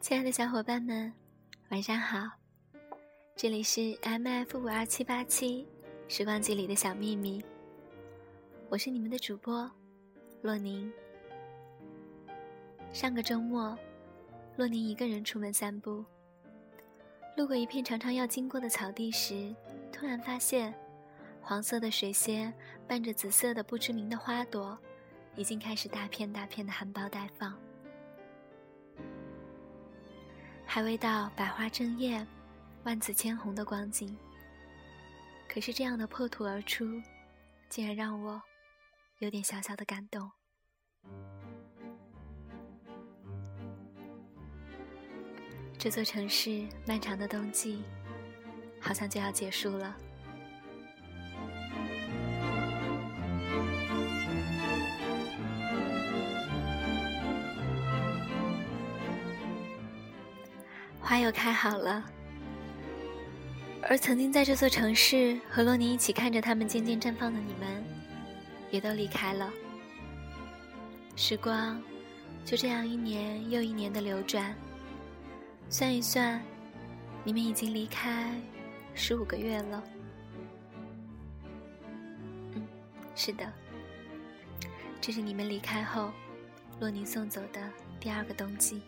[0.00, 1.12] 亲爱的小伙伴们，
[1.68, 2.26] 晚上好！
[3.36, 5.68] 这里是 M F 五二七八七
[6.08, 7.44] 时光机里的小秘密，
[8.70, 9.70] 我是你们的主播
[10.40, 10.90] 洛宁。
[12.94, 13.78] 上个周末，
[14.56, 16.02] 洛宁一个人出门散步，
[17.36, 19.54] 路过一片常常要经过的草地时，
[19.92, 20.74] 突然发现，
[21.42, 22.52] 黄色的水仙
[22.88, 24.78] 伴着紫色的不知名的花朵，
[25.36, 27.54] 已经开始大片大片的含苞待放。
[30.72, 32.24] 还未到百花争艳、
[32.84, 34.16] 万紫千红的光景，
[35.48, 36.86] 可是这样的破土而出，
[37.68, 38.40] 竟然让我
[39.18, 40.30] 有点小小的感动。
[45.76, 47.82] 这座城市漫长的冬季，
[48.80, 49.96] 好像就要结束了。
[61.10, 62.08] 花又开好了，
[63.82, 67.84] 而曾经在这座城市和洛尼一起看着它们渐渐绽放的你们，
[68.70, 69.50] 也都离开了。
[71.16, 71.82] 时光
[72.44, 74.54] 就这样一年又一年的流转，
[75.68, 76.40] 算一算，
[77.24, 78.32] 你们已经离开
[78.94, 79.82] 十五个月了。
[82.54, 82.64] 嗯，
[83.16, 83.52] 是的，
[85.00, 86.12] 这是你们离开后，
[86.78, 87.60] 洛尼送走的
[87.98, 88.80] 第二个冬季。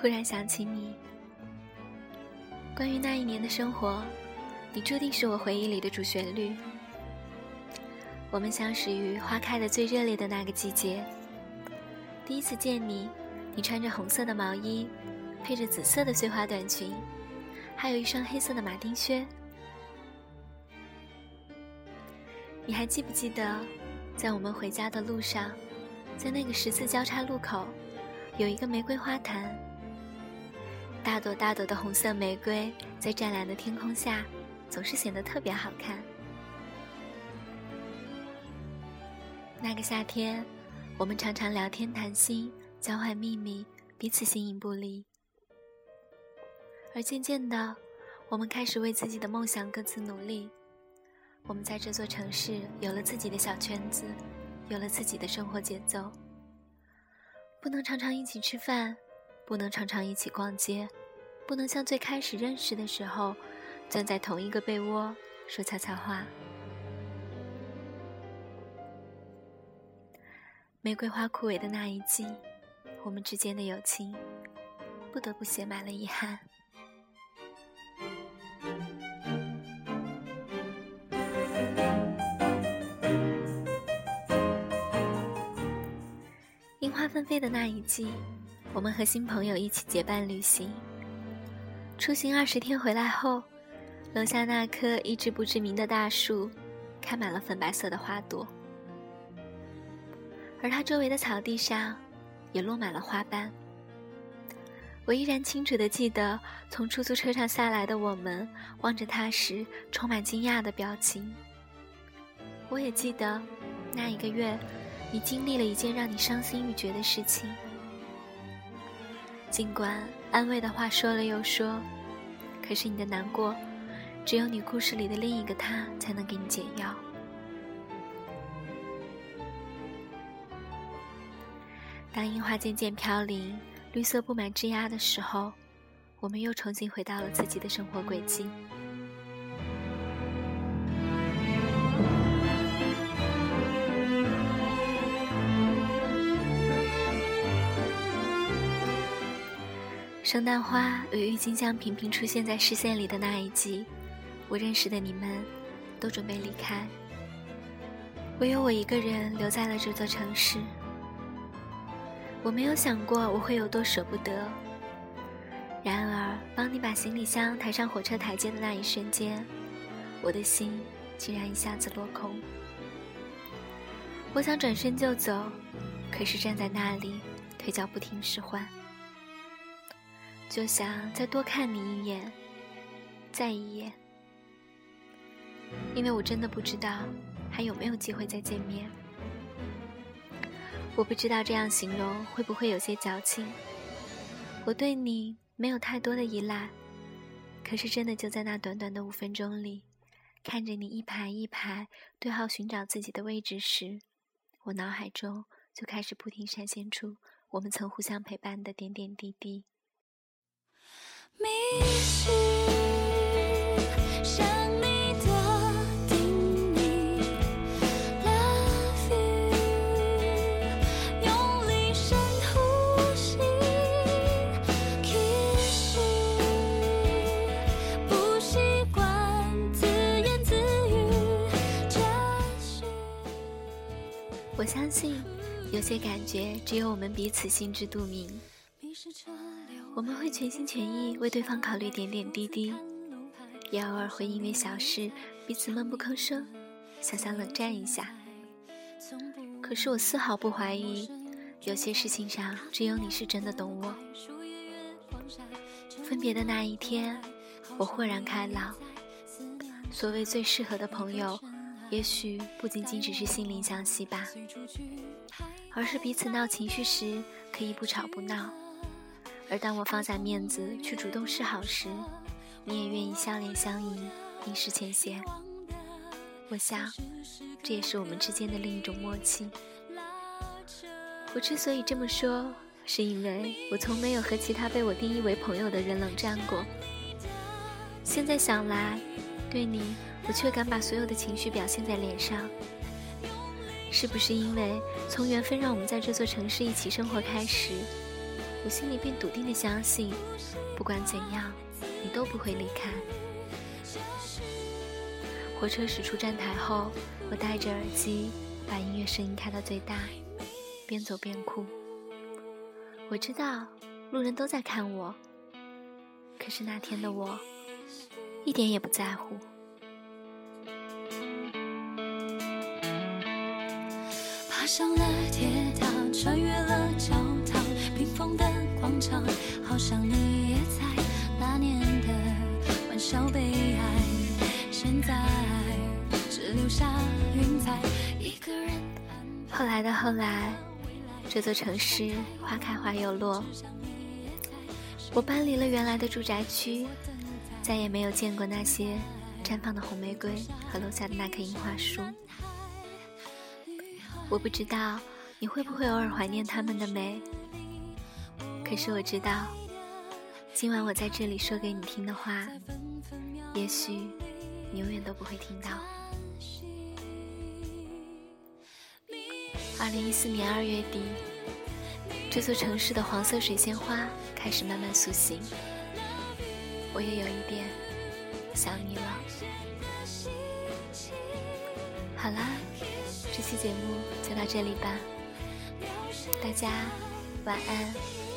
[0.00, 0.94] 忽然想起你，
[2.76, 4.00] 关于那一年的生活，
[4.72, 6.54] 你注定是我回忆里的主旋律。
[8.30, 11.04] 我们相识于花开的最热烈的那个季节。
[12.24, 13.08] 第一次见你，
[13.56, 14.86] 你穿着红色的毛衣，
[15.42, 16.94] 配着紫色的碎花短裙，
[17.74, 19.26] 还有一双黑色的马丁靴。
[22.64, 23.58] 你还记不记得，
[24.14, 25.50] 在我们回家的路上，
[26.16, 27.66] 在那个十字交叉路口，
[28.36, 29.58] 有一个玫瑰花坛。
[31.04, 34.24] 大朵大朵的红色玫瑰，在湛蓝的天空下，
[34.68, 36.02] 总是显得特别好看。
[39.60, 40.44] 那个夏天，
[40.96, 43.66] 我们常常聊天谈心，交换秘密，
[43.96, 45.04] 彼此形影不离。
[46.94, 47.74] 而渐渐的，
[48.28, 50.48] 我们开始为自己的梦想各自努力。
[51.46, 54.04] 我们在这座城市有了自己的小圈子，
[54.68, 56.12] 有了自己的生活节奏。
[57.60, 58.96] 不能常常一起吃饭。
[59.48, 60.86] 不能常常一起逛街，
[61.46, 63.34] 不能像最开始认识的时候，
[63.88, 65.16] 钻在同一个被窝
[65.46, 66.22] 说悄悄话。
[70.82, 72.26] 玫瑰花枯萎的那一季，
[73.02, 74.14] 我们之间的友情
[75.14, 76.38] 不得不写满了遗憾。
[86.80, 88.12] 樱花纷飞的那一季。
[88.74, 90.70] 我们和新朋友一起结伴旅行，
[91.96, 93.42] 出行二十天回来后，
[94.12, 96.50] 楼下那棵一直不知名的大树，
[97.00, 98.46] 开满了粉白色的花朵，
[100.62, 101.96] 而它周围的草地上，
[102.52, 103.50] 也落满了花瓣。
[105.06, 108.46] 我依然清楚的记得，从出租车上下来的我们
[108.82, 111.34] 望着它时充满惊讶的表情。
[112.68, 113.40] 我也记得，
[113.92, 114.56] 那一个月，
[115.10, 117.48] 你经历了一件让你伤心欲绝的事情。
[119.50, 121.80] 尽管安慰的话说了又说，
[122.66, 123.54] 可是你的难过，
[124.24, 126.94] 只有你故事里的另一个他才能给你解药。
[132.12, 133.58] 当樱花渐渐飘零，
[133.92, 135.52] 绿色布满枝桠的时候，
[136.20, 138.46] 我们又重新回到了自己的生活轨迹。
[150.28, 153.86] 圣诞花与郁金香频频出现在视线里的那一季，
[154.46, 155.42] 我认识的你们
[155.98, 156.86] 都准备离开，
[158.38, 160.58] 唯有我一个人留在了这座城市。
[162.42, 164.46] 我没有想过我会有多舍不得，
[165.82, 169.42] 然而帮你把行李箱抬上火车台阶的那一瞬间，
[170.20, 170.78] 我的心
[171.16, 172.38] 竟然一下子落空。
[174.34, 175.42] 我想转身就走，
[176.12, 177.18] 可是站在那里，
[177.56, 178.68] 腿脚不听使唤。
[180.48, 182.32] 就想再多看你一眼，
[183.30, 183.92] 再一眼，
[185.94, 187.04] 因为我真的不知道
[187.50, 188.90] 还有没有机会再见面。
[190.96, 193.46] 我不知道这样形容会不会有些矫情。
[194.64, 196.70] 我对你没有太多的依赖，
[197.62, 199.82] 可是真的就在那短短的五分钟里，
[200.42, 204.00] 看着你一排一排对号寻找自己的位置时，
[204.64, 207.18] 我脑海中就开始不停闪现出
[207.50, 209.64] 我们曾互相陪伴的点点滴滴。
[234.60, 235.22] 我相信，
[235.70, 238.28] 有些感觉只有我们彼此心知肚明。
[239.98, 242.72] 我们会全心全意为对方考虑点点滴滴，
[243.72, 245.10] 也偶尔会因为小事
[245.44, 246.46] 彼此闷不吭声，
[247.00, 248.08] 想想冷战一下。
[249.60, 251.10] 可是我丝毫不怀疑，
[251.64, 253.92] 有些事情上只有你是真的懂我。
[256.04, 257.20] 分别的那一天，
[257.76, 258.72] 我豁然开朗。
[259.90, 261.36] 所谓最适合的朋友。
[261.90, 264.28] 也许不仅仅只是心灵相惜吧，
[265.72, 268.52] 而是彼此闹情绪时可以不吵不闹，
[269.50, 271.88] 而当我放下面子去主动示好时，
[272.64, 274.10] 你也愿意笑脸相迎，
[274.44, 275.22] 冰释前嫌。
[276.48, 276.80] 我想，
[277.62, 279.48] 这也是我们之间的另一种默契。
[281.34, 282.50] 我之所以这么说，
[282.84, 286.64] 是因为我从没有和其他被我定义为朋友的人冷战过。
[288.04, 288.98] 现在想来，
[289.50, 289.94] 对你。
[290.26, 292.46] 我却敢把所有的情绪表现在脸上，
[293.90, 294.78] 是不是因为
[295.08, 297.72] 从缘分让我们在这座城市一起生活开始，
[298.64, 300.12] 我心里便笃定的相信，
[300.76, 301.52] 不管怎样，
[302.02, 302.90] 你都不会离开。
[305.58, 306.90] 火车驶出站台后，
[307.30, 308.30] 我戴着耳机，
[308.68, 309.94] 把音乐声音开到最大，
[310.86, 311.64] 边走边哭。
[313.08, 313.66] 我知道
[314.10, 315.14] 路人都在看我，
[316.38, 317.38] 可是那天的我，
[318.44, 319.36] 一点也不在乎。
[324.50, 325.48] 爬上了铁
[325.80, 327.47] 塔，穿越了教堂，冰封的广
[329.64, 331.02] 好像你也在
[331.38, 332.08] 那年的
[332.88, 333.82] 玩笑悲哀。
[334.70, 335.14] 现在
[336.30, 336.86] 只留下
[337.34, 337.78] 云彩，
[338.18, 338.70] 一个人。
[339.50, 340.52] 后来的后来，
[341.28, 343.44] 这座城市花开花又落，
[345.12, 346.86] 我搬离了原来的住宅区，
[347.62, 348.96] 再也没有见过那些
[349.42, 350.30] 绽放的红玫瑰
[350.70, 352.02] 和楼下的那棵樱花树。
[354.28, 355.00] 我不知道
[355.38, 357.20] 你会不会偶尔怀念他们的美，
[358.68, 359.46] 可是我知道，
[360.52, 362.46] 今晚我在这里说给你听的话，
[363.54, 363.92] 也许
[364.70, 365.70] 你永远都不会听到。
[369.80, 371.00] 二零一四年二月底，
[372.30, 374.06] 这座城市的黄色水仙花
[374.36, 375.40] 开始慢慢苏醒，
[376.92, 377.64] 我也有一点
[378.54, 379.02] 想你了。
[382.16, 382.50] 好啦。
[383.32, 383.94] 这期节目
[384.28, 384.92] 就到这里吧，
[386.42, 386.68] 大家
[387.44, 388.27] 晚安。